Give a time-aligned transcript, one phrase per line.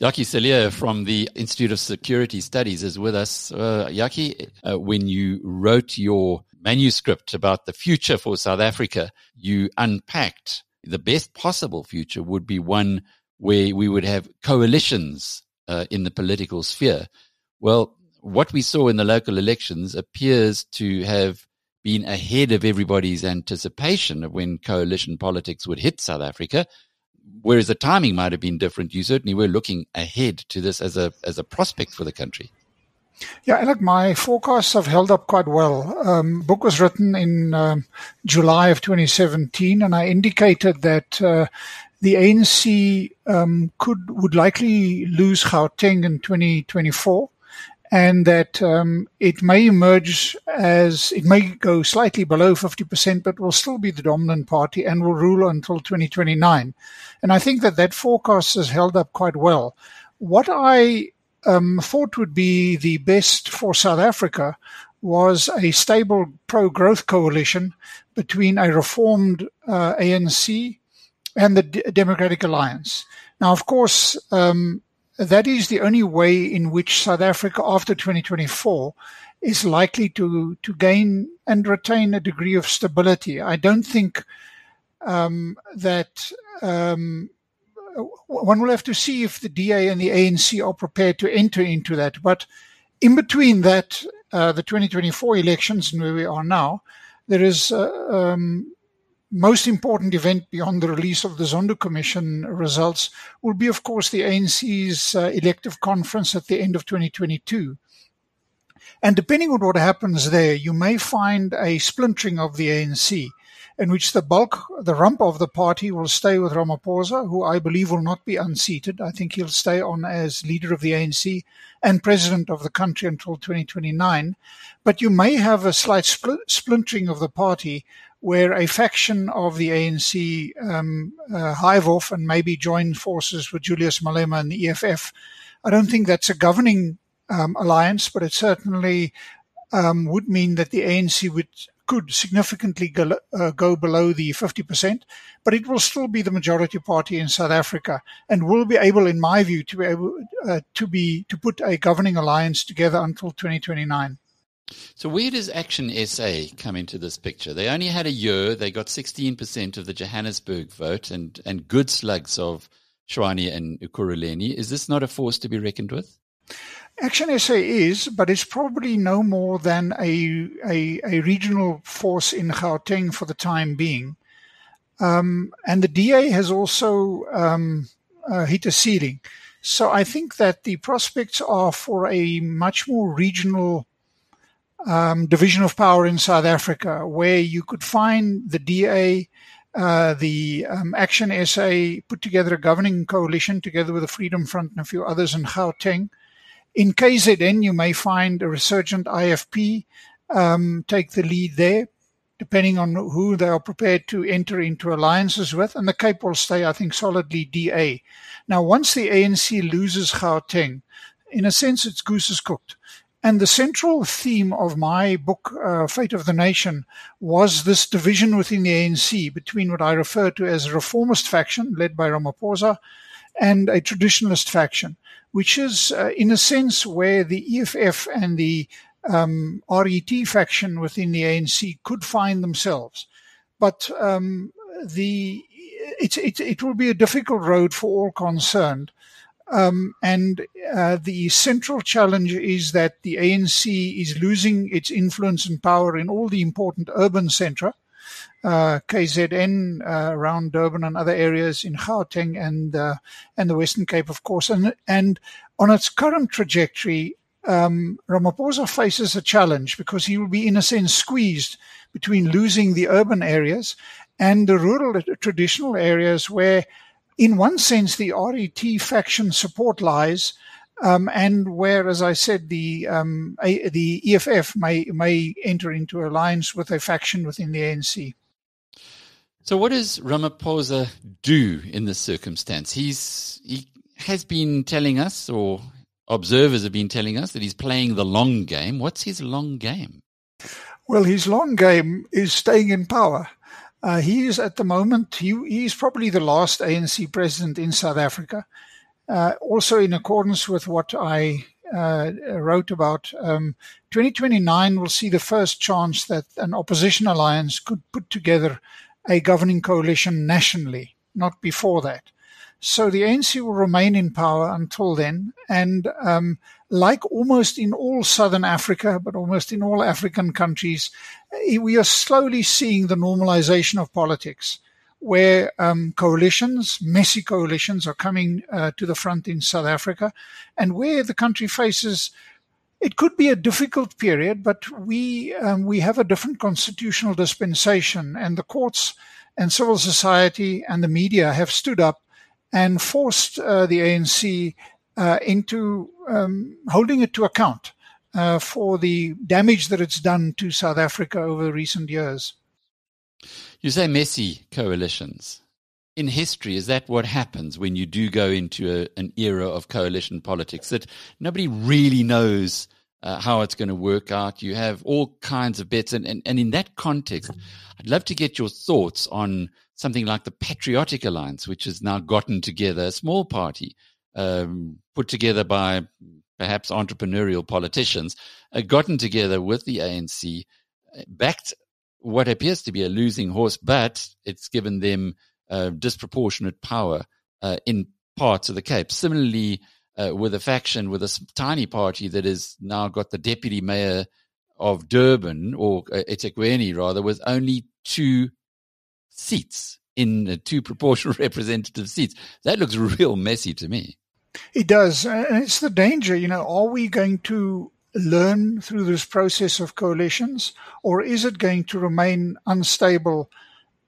[0.00, 3.52] Jakkie Cilliers from the Institute of Security Studies is with us.
[3.52, 9.68] Uh, Jakkie, uh, when you wrote your manuscript about the future for South Africa, you
[9.76, 13.02] unpacked the best possible future would be one
[13.36, 17.06] where we would have coalitions uh, in the political sphere.
[17.60, 21.44] Well, what we saw in the local elections appears to have
[21.84, 26.64] been ahead of everybody's anticipation of when coalition politics would hit South Africa.
[27.42, 30.96] Whereas the timing might have been different, you certainly were looking ahead to this as
[30.96, 32.50] a as a prospect for the country.
[33.44, 35.96] Yeah, look, my forecasts have held up quite well.
[36.08, 37.86] Um, book was written in um,
[38.24, 41.46] July of 2017, and I indicated that uh,
[42.00, 47.28] the ANC um, could would likely lose Gauteng in 2024
[47.92, 53.52] and that um, it may emerge as it may go slightly below 50%, but will
[53.52, 56.74] still be the dominant party and will rule until 2029.
[57.22, 59.76] And I think that that forecast has held up quite well.
[60.18, 61.08] What I
[61.44, 64.56] um, thought would be the best for South Africa
[65.02, 67.74] was a stable pro growth coalition
[68.14, 70.78] between a reformed uh, ANC
[71.36, 73.06] and the D- Democratic Alliance.
[73.40, 74.82] Now, of course, um,
[75.20, 78.94] that is the only way in which South Africa after 2024
[79.42, 83.40] is likely to, to gain and retain a degree of stability.
[83.40, 84.24] I don't think
[85.02, 86.32] um, that
[86.62, 87.28] um,
[88.28, 91.60] one will have to see if the DA and the ANC are prepared to enter
[91.60, 92.22] into that.
[92.22, 92.46] But
[93.02, 96.82] in between that, uh, the 2024 elections and where we are now,
[97.28, 98.72] there is uh, um,
[99.30, 103.10] most important event beyond the release of the Zondo Commission results
[103.42, 107.76] will be, of course, the ANC's uh, elective conference at the end of 2022.
[109.02, 113.30] And depending on what happens there, you may find a splintering of the ANC
[113.78, 117.58] in which the bulk, the rump of the party will stay with Ramaphosa, who I
[117.58, 119.00] believe will not be unseated.
[119.00, 121.44] I think he'll stay on as leader of the ANC
[121.82, 124.36] and president of the country until 2029.
[124.84, 127.86] But you may have a slight spl- splintering of the party
[128.20, 133.62] where a faction of the ANC um, uh, hive off and maybe join forces with
[133.62, 135.12] Julius Malema and the EFF.
[135.64, 136.98] I don't think that's a governing
[137.30, 139.12] um, alliance, but it certainly
[139.72, 141.48] um, would mean that the ANC would
[141.90, 145.02] could significantly go, uh, go, below the 50%,
[145.44, 149.08] but it will still be the majority party in South Africa and will be able,
[149.08, 150.16] in my view, to be able
[150.48, 154.18] uh, to be to put a governing alliance together until 2029.
[154.94, 157.54] So where does Action SA come into this picture?
[157.54, 158.54] They only had a year.
[158.54, 162.68] They got 16% of the Johannesburg vote and, and good slugs of
[163.08, 164.54] Tshwane and Ekurhuleni.
[164.54, 166.18] Is this not a force to be reckoned with?
[167.00, 172.50] Action SA is, but it's probably no more than a, a, a regional force in
[172.50, 174.16] Gauteng for the time being.
[175.00, 177.88] Um, and the DA has also um,
[178.28, 179.20] uh, hit a ceiling.
[179.62, 183.86] So I think that the prospects are for a much more regional
[184.86, 189.28] um, division of power in South Africa, where you could find the DA,
[189.74, 194.72] uh, the um, Action SA put together a governing coalition together with the Freedom Front
[194.72, 196.08] and a few others in Gauteng.
[196.74, 199.86] In KZN, you may find a resurgent IFP
[200.30, 201.88] um, take the lead there,
[202.38, 205.74] depending on who they are prepared to enter into alliances with.
[205.76, 208.02] And the Cape will stay, I think, solidly DA.
[208.48, 210.82] Now, once the ANC loses Gauteng,
[211.32, 212.76] in a sense, it's goose is cooked.
[213.22, 216.86] And the central theme of my book, uh, Fate of the Nation,
[217.20, 221.74] was this division within the ANC between what I refer to as a reformist faction
[221.76, 222.78] led by Ramaphosa
[223.38, 224.96] and a traditionalist faction,
[225.32, 228.66] which is, uh, in a sense, where the EFF and the
[229.08, 233.06] um, RET faction within the ANC could find themselves.
[233.58, 234.52] But um,
[234.82, 235.44] the
[236.00, 238.92] it, it, it will be a difficult road for all concerned.
[239.50, 245.62] Um, and uh, the central challenge is that the ANC is losing its influence and
[245.62, 247.72] power in all the important urban centra,
[248.44, 252.94] uh, KZN uh, around Durban and other areas in Gauteng and uh,
[253.36, 254.50] and the Western Cape, of course.
[254.50, 255.18] And and
[255.58, 260.62] on its current trajectory, um, Ramaphosa faces a challenge because he will be, in a
[260.62, 261.56] sense, squeezed
[261.92, 263.76] between losing the urban areas
[264.18, 266.64] and the rural traditional areas where
[267.20, 270.32] in one sense, the RET faction support lies,
[270.82, 276.04] um, and where, as I said, the um, a, the EFF may may enter into
[276.04, 278.14] alliance with a faction within the ANC.
[279.42, 280.88] So, what does Ramaphosa
[281.20, 282.72] do in this circumstance?
[282.72, 283.68] He's he
[283.98, 285.60] has been telling us, or
[286.08, 288.78] observers have been telling us, that he's playing the long game.
[288.78, 290.00] What's his long game?
[290.88, 293.28] Well, his long game is staying in power.
[293.82, 297.72] Uh, he is at the moment, he, he is probably the last ANC president in
[297.72, 298.46] South Africa.
[299.10, 301.44] uh, also in accordance with what I
[301.74, 303.56] uh, wrote about, um,
[303.90, 308.60] 2029 will see the first chance that an opposition alliance could put together
[309.08, 312.04] a governing coalition nationally, not before that.
[312.60, 315.32] So the ANC will remain in power until then.
[315.48, 320.90] And um, like almost in all Southern Africa, but almost in all African countries,
[321.48, 324.58] eh, we are slowly seeing the normalization of politics
[325.00, 330.12] where um, coalitions, messy coalitions, are coming uh, to the front in South Africa,
[330.58, 332.10] and where the country faces.
[332.82, 338.14] It could be a difficult period, but we um, we have a different constitutional dispensation,
[338.16, 338.94] and the courts
[339.38, 342.02] and civil society and the media have stood up
[342.52, 344.54] and forced uh, the ANC
[344.96, 347.72] uh, into um, holding it to account
[348.14, 352.34] uh, for the damage that it's done to South Africa over recent years.
[353.60, 355.40] You say messy coalitions.
[355.96, 359.68] In history, is that what happens when you do go into a, an era of
[359.68, 360.70] coalition politics?
[360.70, 360.86] That
[361.18, 362.68] nobody really knows
[363.02, 364.42] uh, how it's going to work out.
[364.42, 365.92] You have all kinds of bets.
[365.92, 367.30] And, and, and in that context,
[367.78, 369.50] I'd love to get your thoughts on
[369.80, 373.76] something like the Patriotic Alliance, which has now gotten together a small party
[374.14, 375.86] um, put together by
[376.38, 378.16] perhaps entrepreneurial politicians,
[378.52, 380.44] uh, gotten together with the ANC,
[381.06, 381.54] backed
[382.00, 385.14] what appears to be a losing horse, but it's given them
[385.50, 387.04] uh, disproportionate power
[387.42, 387.86] uh, in
[388.16, 388.90] parts of the Cape.
[388.90, 389.60] Similarly,
[389.98, 394.06] uh, with a faction with a tiny party that has now got the deputy mayor
[394.58, 398.30] of Durban or uh, eThekwini rather, with only two
[399.10, 402.14] seats in two proportional representative seats.
[402.44, 403.96] That looks real messy to me.
[404.54, 405.04] It does.
[405.04, 409.74] And it's the danger, you know, are we going to learn through this process of
[409.74, 410.52] coalitions
[410.82, 413.30] or is it going to remain unstable?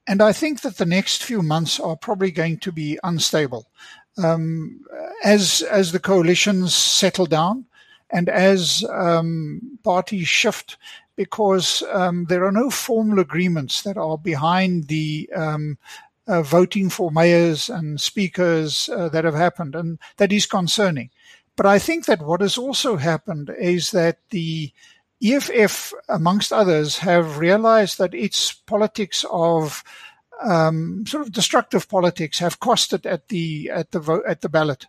[0.06, 3.68] And I think that the next few months are probably going to be unstable.
[4.22, 4.84] Um,
[5.24, 7.66] as, as the coalitions settle down
[8.12, 10.76] and as um, parties shift
[11.16, 15.78] because um, there are no formal agreements that are behind the um,
[16.26, 21.10] uh, voting for mayors and speakers uh, that have happened, and that is concerning.
[21.56, 24.72] But I think that what has also happened is that the
[25.22, 29.84] EFF, amongst others, have realized that its politics of
[30.42, 34.86] um, sort of destructive politics have cost it at the at the at the ballot.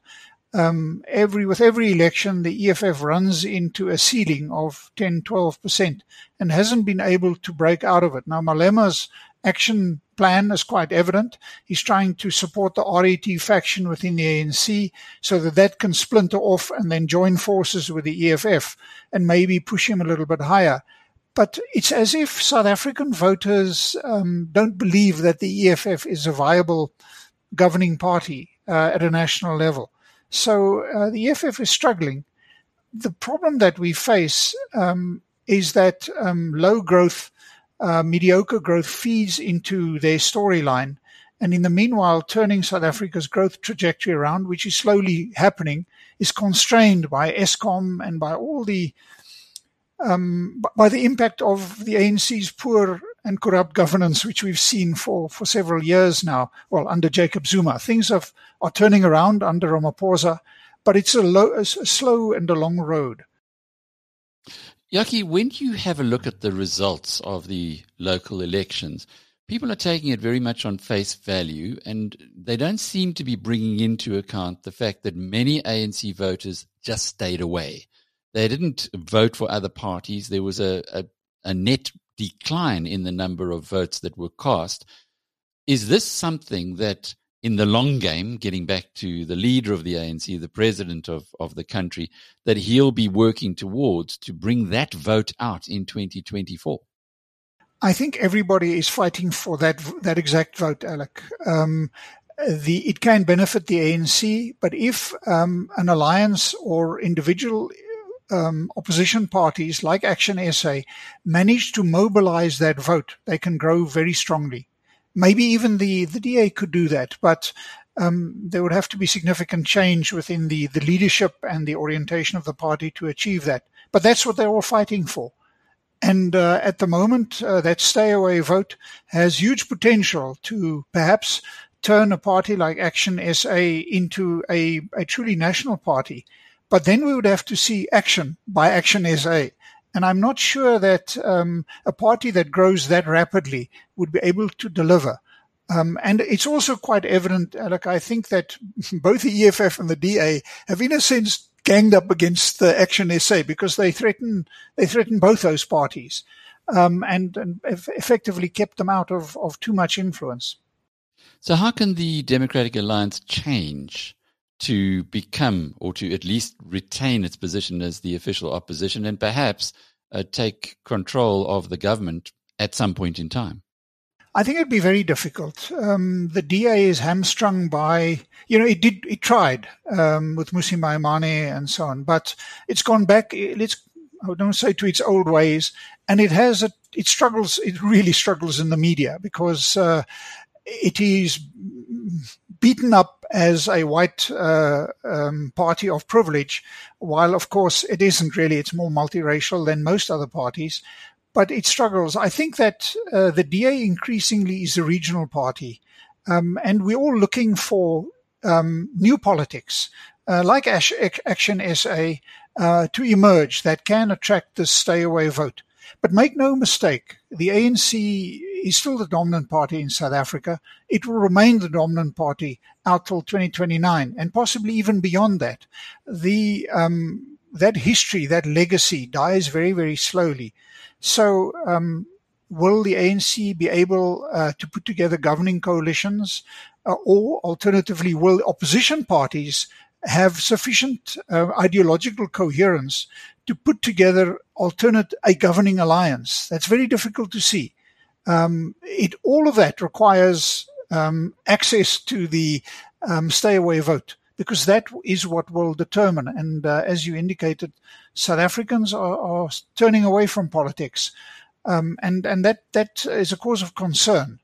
[0.53, 6.03] Um, every with every election, the EFF runs into a ceiling of 10, 12 percent,
[6.39, 8.27] and hasn't been able to break out of it.
[8.27, 9.09] Now, Malema's
[9.43, 11.37] action plan is quite evident.
[11.65, 14.91] He's trying to support the RET faction within the ANC
[15.21, 18.77] so that that can splinter off and then join forces with the EFF
[19.11, 20.81] and maybe push him a little bit higher.
[21.35, 26.31] But it's as if South African voters um, don't believe that the EFF is a
[26.31, 26.93] viable
[27.55, 29.91] governing party uh, at a national level.
[30.33, 32.25] So uh, the EFF is struggling.
[32.91, 37.29] The problem that we face um, is that um, low growth,
[37.79, 40.97] uh, mediocre growth feeds into their storyline.
[41.39, 45.85] And in the meanwhile, turning South Africa's growth trajectory around, which is slowly happening,
[46.17, 48.91] is constrained by Eskom and by all the
[49.99, 55.29] um, by the impact of the ANC's poor and corrupt governance, which we've seen for,
[55.29, 57.79] for several years now, well, under Jacob Zuma.
[57.79, 60.39] Things have, are turning around under Ramaphosa,
[60.83, 63.23] but it's a, a slow and a long road.
[64.93, 69.07] Jakkie, when you have a look at the results of the local elections,
[69.47, 73.35] people are taking it very much on face value, and they don't seem to be
[73.35, 77.87] bringing into account the fact that many ANC voters just stayed away.
[78.33, 80.27] They didn't vote for other parties.
[80.27, 81.05] There was a, a,
[81.43, 84.85] a net decline in the number of votes that were cast.
[85.67, 89.93] Is this something that, in the long game, getting back to the leader of the
[89.95, 92.09] ANC, the president of, of the country,
[92.45, 96.79] that he'll be working towards to bring that vote out in 2024?
[97.81, 101.21] I think everybody is fighting for that that exact vote, Alec.
[101.45, 101.91] Um,
[102.47, 107.69] the it can benefit the ANC, but if um, an alliance or individual
[108.33, 110.79] um, opposition parties like Action SA
[111.23, 114.67] manage to mobilize that vote, they can grow very strongly.
[115.15, 117.53] Maybe even the, the DA could do that, but
[117.97, 122.37] um, there would have to be significant change within the, the leadership and the orientation
[122.37, 123.65] of the party to achieve that.
[123.91, 125.31] But that's what they're all fighting for.
[126.01, 128.75] And uh, at the moment, uh, that stay away vote
[129.07, 131.41] has huge potential to perhaps
[131.83, 136.25] turn a party like Action SA into a, a truly national party
[136.73, 139.49] but then we would have to see action by Action SA.
[139.93, 144.49] And I'm not sure that um, a party that grows that rapidly would be able
[144.49, 145.19] to deliver
[145.69, 148.57] Um, and it's also quite evident, Alec, I think that
[148.91, 153.19] both the EFF and the DA have in a sense ganged up against the Action
[153.19, 156.23] SA because they threaten, they threaten both those parties.
[156.75, 160.57] Um, and, and effectively kept them out of, of too much influence.
[161.39, 164.15] So, how can the Democratic Alliance change
[164.59, 169.73] to become, or to at least retain its position as the official opposition, and perhaps
[170.11, 173.63] uh, take control of the government at some point in time?
[174.35, 175.71] I think it'd be very difficult.
[175.71, 180.77] Um, the DA is hamstrung by, you know, it did, it tried um, with Mmusi
[180.77, 182.35] Maimane and so on, but
[182.67, 183.31] it's gone back.
[183.33, 183.77] Let's,
[184.27, 185.71] I don't say to its old ways,
[186.07, 187.59] and it has a, it struggles.
[187.59, 190.03] It really struggles in the media because uh,
[190.65, 191.39] it is
[192.59, 196.63] beaten up as a white uh, um, party of privilege,
[196.99, 198.57] while of course it isn't really.
[198.57, 200.81] It's more multiracial than most other parties
[201.33, 202.15] but it struggles.
[202.15, 205.81] I think that uh, the DA increasingly is a regional party,
[206.27, 208.05] um, and we're all looking for
[208.43, 209.89] um, new politics
[210.27, 212.13] uh, like Action SA
[212.57, 215.63] uh, to emerge that can attract the stay away vote.
[216.01, 217.93] But make no mistake, the ANC
[218.63, 220.59] is still the dominant party in South Africa.
[220.89, 225.65] It will remain the dominant party out till 2029 and possibly even beyond that.
[226.07, 230.53] The um, that history, that legacy dies very, very slowly.
[230.99, 232.07] So, um,
[232.49, 236.43] will the ANC be able uh, to put together governing coalitions,
[236.85, 239.67] uh, or alternatively, will opposition parties
[240.03, 243.07] have sufficient uh, ideological coherence
[243.45, 246.47] to put together alternate a governing alliance?
[246.47, 247.73] That's very difficult to see.
[248.25, 252.61] Um, it all of that requires um, access to the
[253.01, 256.27] um, stay away vote because that is what will determine.
[256.27, 257.73] And uh, as you indicated,
[258.13, 261.11] South Africans are, are turning away from politics,
[261.65, 264.39] um, and and that that is a cause of concern.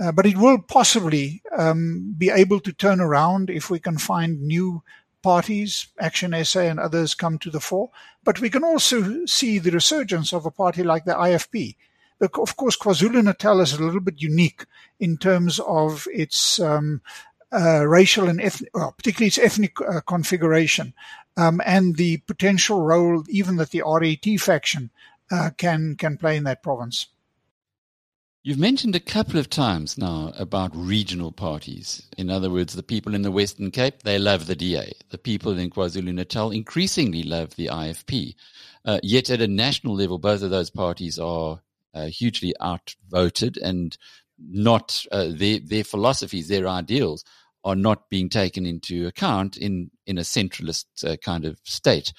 [0.00, 4.40] Uh, but it will possibly um, be able to turn around if we can find
[4.40, 4.82] new
[5.22, 7.90] parties, Action SA and others come to the fore.
[8.24, 11.76] But we can also see the resurgence of a party like the IFP.
[12.20, 14.66] Of course, KwaZulu Natal is a little bit unique
[14.98, 17.00] in terms of its um,
[17.52, 20.92] uh, racial and ethnic, well, particularly its ethnic uh, configuration,
[21.36, 24.90] um, and the potential role even that the RET faction
[25.30, 27.06] uh, can can play in that province.
[28.42, 32.08] You've mentioned a couple of times now about regional parties.
[32.16, 34.92] In other words, the people in the Western Cape, they love the DA.
[35.10, 38.34] The people in KwaZulu Natal increasingly love the IFP.
[38.86, 41.60] Uh, yet at a national level, both of those parties are
[41.94, 43.96] uh, hugely outvoted and
[44.38, 47.24] not uh, their, their philosophies, their ideals
[47.64, 52.12] are not being taken into account in, in a centralist uh, kind of state.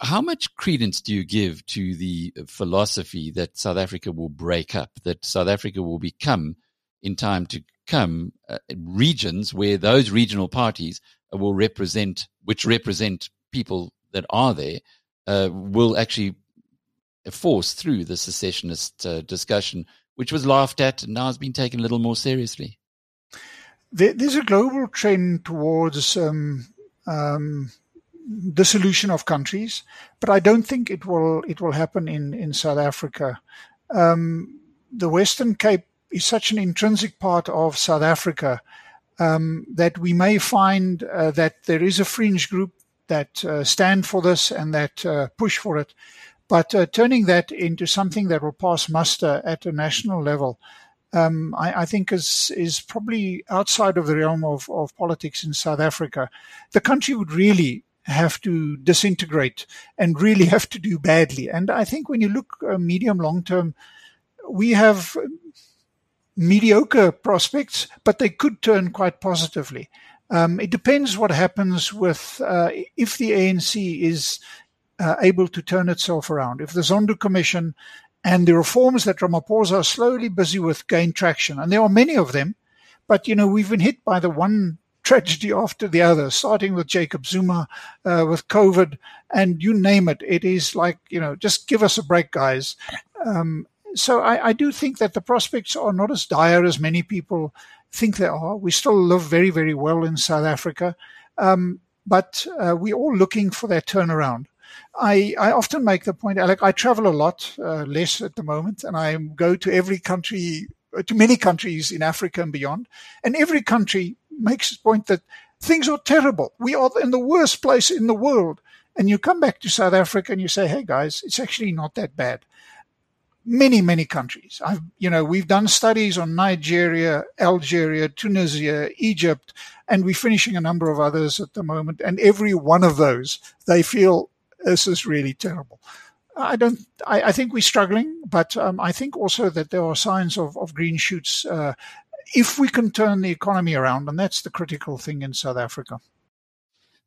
[0.00, 4.90] How much credence do you give to the philosophy that South Africa will break up,
[5.04, 6.56] that South Africa will become,
[7.02, 11.00] in time to come, uh, regions where those regional parties
[11.32, 14.78] will represent, which represent people that are there,
[15.26, 16.34] uh, will actually
[17.30, 21.80] force through the secessionist uh, discussion, which was laughed at and now has been taken
[21.80, 22.78] a little more seriously?
[23.92, 26.66] there's a global trend towards um,
[27.06, 27.72] um,
[28.54, 29.82] dissolution of countries,
[30.20, 33.40] but I don't think it will it will happen in in South Africa.
[33.90, 34.60] Um,
[34.92, 38.60] the Western Cape is such an intrinsic part of South Africa
[39.18, 42.72] um, that we may find uh, that there is a fringe group
[43.08, 45.94] that uh, stand for this and that uh, push for it.
[46.50, 50.58] But uh, turning that into something that will pass muster at a national level,
[51.12, 55.54] um, I, I, think is is probably outside of the realm of, of politics in
[55.54, 56.28] South Africa.
[56.72, 59.64] The country would really have to disintegrate
[59.96, 61.48] and really have to do badly.
[61.48, 63.76] And I think when you look uh, medium long term,
[64.48, 65.16] we have
[66.36, 69.88] mediocre prospects, but they could turn quite positively.
[70.30, 74.40] Um, it depends what happens with uh, if the ANC is
[75.00, 76.60] uh, able to turn itself around.
[76.60, 77.74] If the Zondo Commission
[78.24, 81.58] and the reforms that Ramaphosa are slowly busy with gain traction.
[81.58, 82.54] And there are many of them,
[83.08, 86.86] but you know, we've been hit by the one tragedy after the other, starting with
[86.86, 87.66] Jacob Zuma,
[88.04, 88.98] uh, with COVID,
[89.32, 90.22] and you name it.
[90.26, 92.76] It is like, you know, just give us a break, guys.
[93.24, 97.02] Um, so I, I, do think that the prospects are not as dire as many
[97.02, 97.52] people
[97.92, 98.56] think they are.
[98.56, 100.94] We still live very, very well in South Africa.
[101.38, 104.46] Um, but uh, we're all looking for that turnaround.
[104.94, 108.42] I, I often make the point, Alec, I travel a lot, uh, less at the
[108.42, 112.88] moment, and I go to every country, uh, to many countries in Africa and beyond.
[113.22, 115.22] And every country makes the point that
[115.60, 116.52] things are terrible.
[116.58, 118.60] We are in the worst place in the world.
[118.96, 121.94] And you come back to South Africa and you say, hey guys, it's actually not
[121.94, 122.44] that bad.
[123.44, 124.60] many, many countries.
[124.64, 129.52] I've, you know, we've done studies on Nigeria, Algeria, Tunisia, Egypt,
[129.88, 132.00] and we're finishing a number of others at the moment.
[132.00, 134.29] And every one of those, they feel
[134.64, 135.80] this is really terrible.
[136.36, 136.78] I don't.
[137.06, 140.56] I, I think we're struggling, but um, I think also that there are signs of,
[140.56, 141.74] of green shoots uh,
[142.34, 146.00] if we can turn the economy around, and that's the critical thing in South Africa.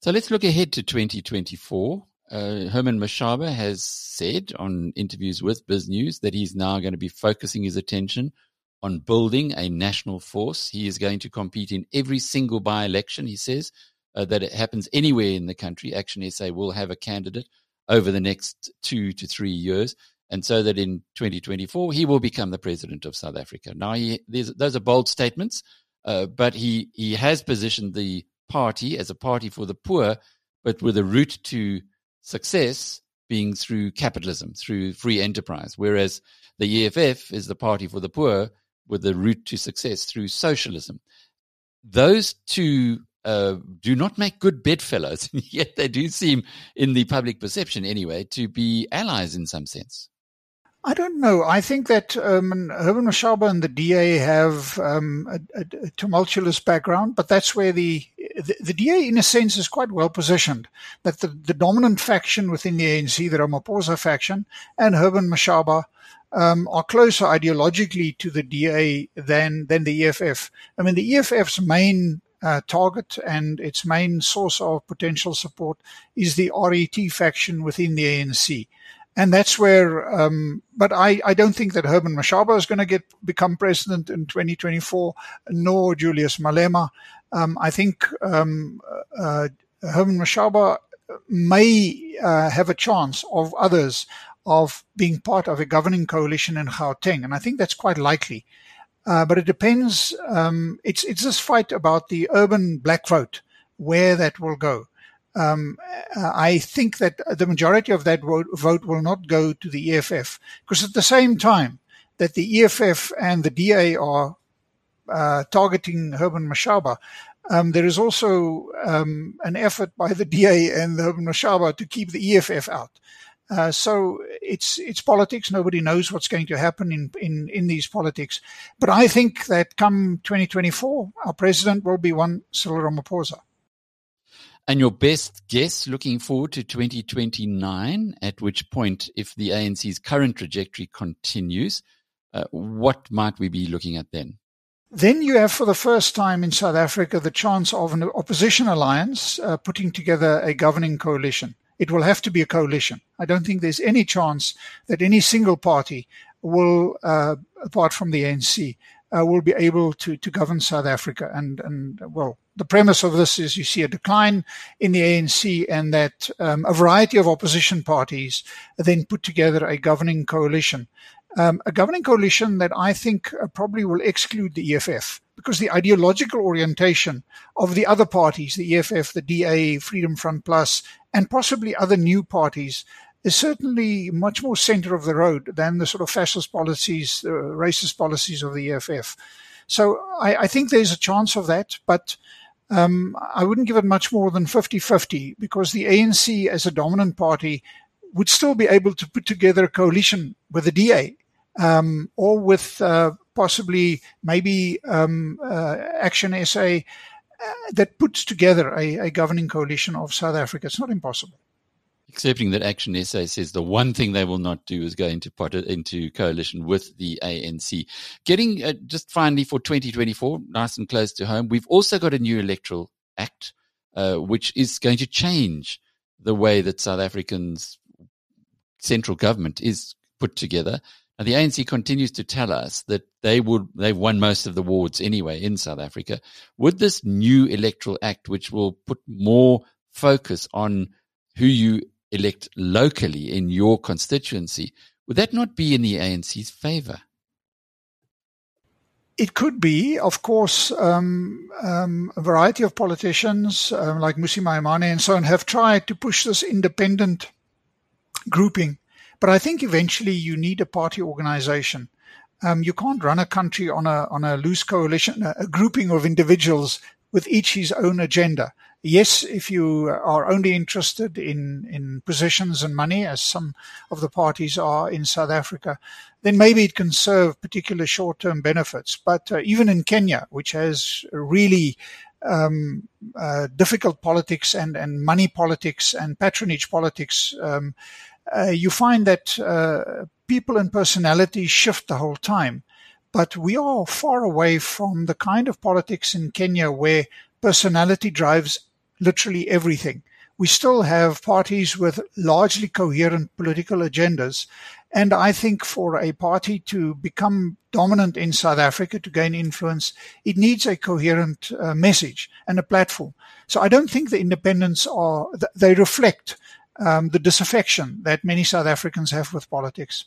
[0.01, 2.05] So let's look ahead to 2024.
[2.29, 7.07] Uh, Herman Mashaba has said on interviews with BizNews that he's now going to be
[7.07, 8.33] focusing his attention
[8.81, 10.67] on building a national force.
[10.67, 13.71] He is going to compete in every single by election, he says,
[14.15, 15.93] uh, that it happens anywhere in the country.
[15.93, 17.47] Action SA will have a candidate
[17.89, 19.95] over the next two to three years.
[20.29, 23.73] And so that in 2024, he will become the president of South Africa.
[23.75, 25.61] Now, he, those are bold statements,
[26.05, 30.17] uh, but he, he has positioned the party as a party for the poor,
[30.63, 31.81] but with a route to
[32.21, 36.21] success being through capitalism, through free enterprise, whereas
[36.59, 38.49] the EFF is the party for the poor
[38.87, 40.99] with the route to success through socialism.
[41.83, 46.43] Those two uh, do not make good bedfellows, yet they do seem,
[46.75, 50.09] in the public perception anyway, to be allies in some sense.
[50.85, 51.43] I don't know.
[51.43, 57.15] I think that um, Herman Mashaba and the DA have um, a, a, tumultuous background,
[57.15, 60.67] but that's where the, the, the DA, in a sense, is quite well positioned.
[61.03, 64.45] That the, the dominant faction within the ANC, the Ramaphosa faction,
[64.77, 65.85] and Herman Mashaba
[66.33, 70.51] um, are closer ideologically to the DA than than the EFF.
[70.77, 75.77] I mean, the EFF's main uh, target and its main source of potential support
[76.15, 78.67] is the RET faction within the ANC
[79.15, 80.11] and that's where.
[80.11, 84.09] Um, but I, I don't think that Herman Mashaba is going to get become president
[84.09, 85.13] in 2024,
[85.49, 86.89] nor Julius Malema.
[87.31, 88.81] Um, I think um,
[89.17, 89.49] uh,
[89.81, 90.77] Herman Mashaba
[91.29, 94.05] may uh, have a chance of others
[94.45, 98.45] of being part of a governing coalition in Gauteng, and I think that's quite likely.
[99.05, 100.15] Uh, but it depends.
[100.29, 103.41] Um, it's it's this fight about the urban black vote,
[103.77, 104.87] where that will go
[105.35, 105.77] um,
[106.15, 110.39] I think that the majority of that vote, vote, will not go to the EFF
[110.61, 111.79] because at the same time
[112.17, 114.37] that the EFF and the DA are
[115.09, 116.97] uh, targeting Herman Mashaba,
[117.49, 121.85] um, there is also um, an effort by the DA and the Herman Mashaba to
[121.85, 122.91] keep the EFF out.
[123.49, 125.51] Uh, so it's it's politics.
[125.51, 128.41] Nobody knows what's going to happen in, in, in these politics.
[128.79, 133.39] But I think that come 2024, our president will be one Cyril Ramaphosa.
[134.65, 140.37] And your best guess looking forward to 2029, at which point, if the ANC's current
[140.37, 141.83] trajectory continues,
[142.33, 144.37] uh, what might we be looking at then?
[144.89, 148.67] Then you have, for the first time in South Africa, the chance of an opposition
[148.67, 151.55] alliance uh, putting together a governing coalition.
[151.83, 153.01] It will have to be a coalition.
[153.19, 154.53] I don't think there's any chance
[154.87, 156.07] that any single party
[156.41, 158.77] will, uh, apart from the ANC,
[159.11, 161.29] uh, will be able to, to govern South Africa.
[161.33, 164.45] And, and well, the premise of this is you see a decline
[164.79, 168.45] in the ANC and that um, a variety of opposition parties
[168.77, 170.87] then put together a governing coalition.
[171.37, 175.71] Um, a governing coalition that I think uh, probably will exclude the EFF because the
[175.71, 177.23] ideological orientation
[177.57, 182.23] of the other parties, the EFF, the DA, Freedom Front Plus, and possibly other new
[182.23, 182.85] parties,
[183.25, 187.29] is certainly much more center of the road than the sort of fascist policies, uh,
[187.29, 189.17] racist policies of the EFF.
[189.67, 192.15] So I, I, think there's a chance of that, but
[192.69, 196.71] um, I wouldn't give it much more than 50 50 because the ANC, as a
[196.71, 197.63] dominant party,
[198.13, 201.17] would still be able to put together a coalition with the DA
[201.59, 206.61] um, or with uh, possibly maybe um, uh, Action SA
[207.43, 210.67] uh, that puts together a, a governing coalition of South Africa.
[210.67, 211.39] It's not impossible.
[212.09, 215.31] Accepting that Action SA says the one thing they will not do is go into
[215.67, 217.87] into coalition with the ANC.
[218.23, 222.19] Getting uh, just finally for 2024, nice and close to home, we've also got a
[222.19, 223.53] new electoral act,
[223.95, 225.81] uh, which is going to change
[226.19, 227.79] the way that South Africans'
[228.77, 230.81] central government is put together.
[231.23, 234.99] The ANC continues to tell us that they would they've won most of the wards
[234.99, 236.19] anyway in South Africa.
[236.57, 240.89] Would this new electoral act, which will put more focus on
[241.37, 241.81] who you
[242.11, 244.73] elect locally in your constituency,
[245.07, 247.01] would that not be in the ANC's favour?
[249.17, 250.71] It could be, of course.
[250.71, 255.87] Um, um, a variety of politicians, um, like Mmusi Maimane and so on, have tried
[255.87, 257.31] to push this independent
[258.29, 258.79] grouping.
[259.23, 261.87] But I think eventually you need a party organization.
[262.41, 265.91] Um, you can't run a country on a on a loose coalition, a, a grouping
[265.91, 266.81] of individuals
[267.13, 268.51] with each his own agenda.
[268.81, 273.55] Yes, if you are only interested in, in positions and money, as some
[273.89, 275.79] of the parties are in South Africa,
[276.23, 278.97] then maybe it can serve particular short term benefits.
[278.97, 281.77] But uh, even in Kenya, which has really
[282.23, 287.73] um, uh, difficult politics and, and money politics and patronage politics, um,
[288.35, 292.63] uh, you find that uh, people and personalities shift the whole time.
[293.11, 297.05] But we are far away from the kind of politics in Kenya where
[297.41, 298.61] personality drives
[298.99, 300.01] literally everything.
[300.37, 304.47] We still have parties with largely coherent political agendas.
[304.91, 309.93] And I think for a party to become dominant in South Africa, to gain influence,
[310.25, 313.13] it needs a coherent uh, message and a platform.
[313.47, 316.37] So I don't think the independents are, they reflect
[316.79, 320.05] um, the disaffection that many South Africans have with politics.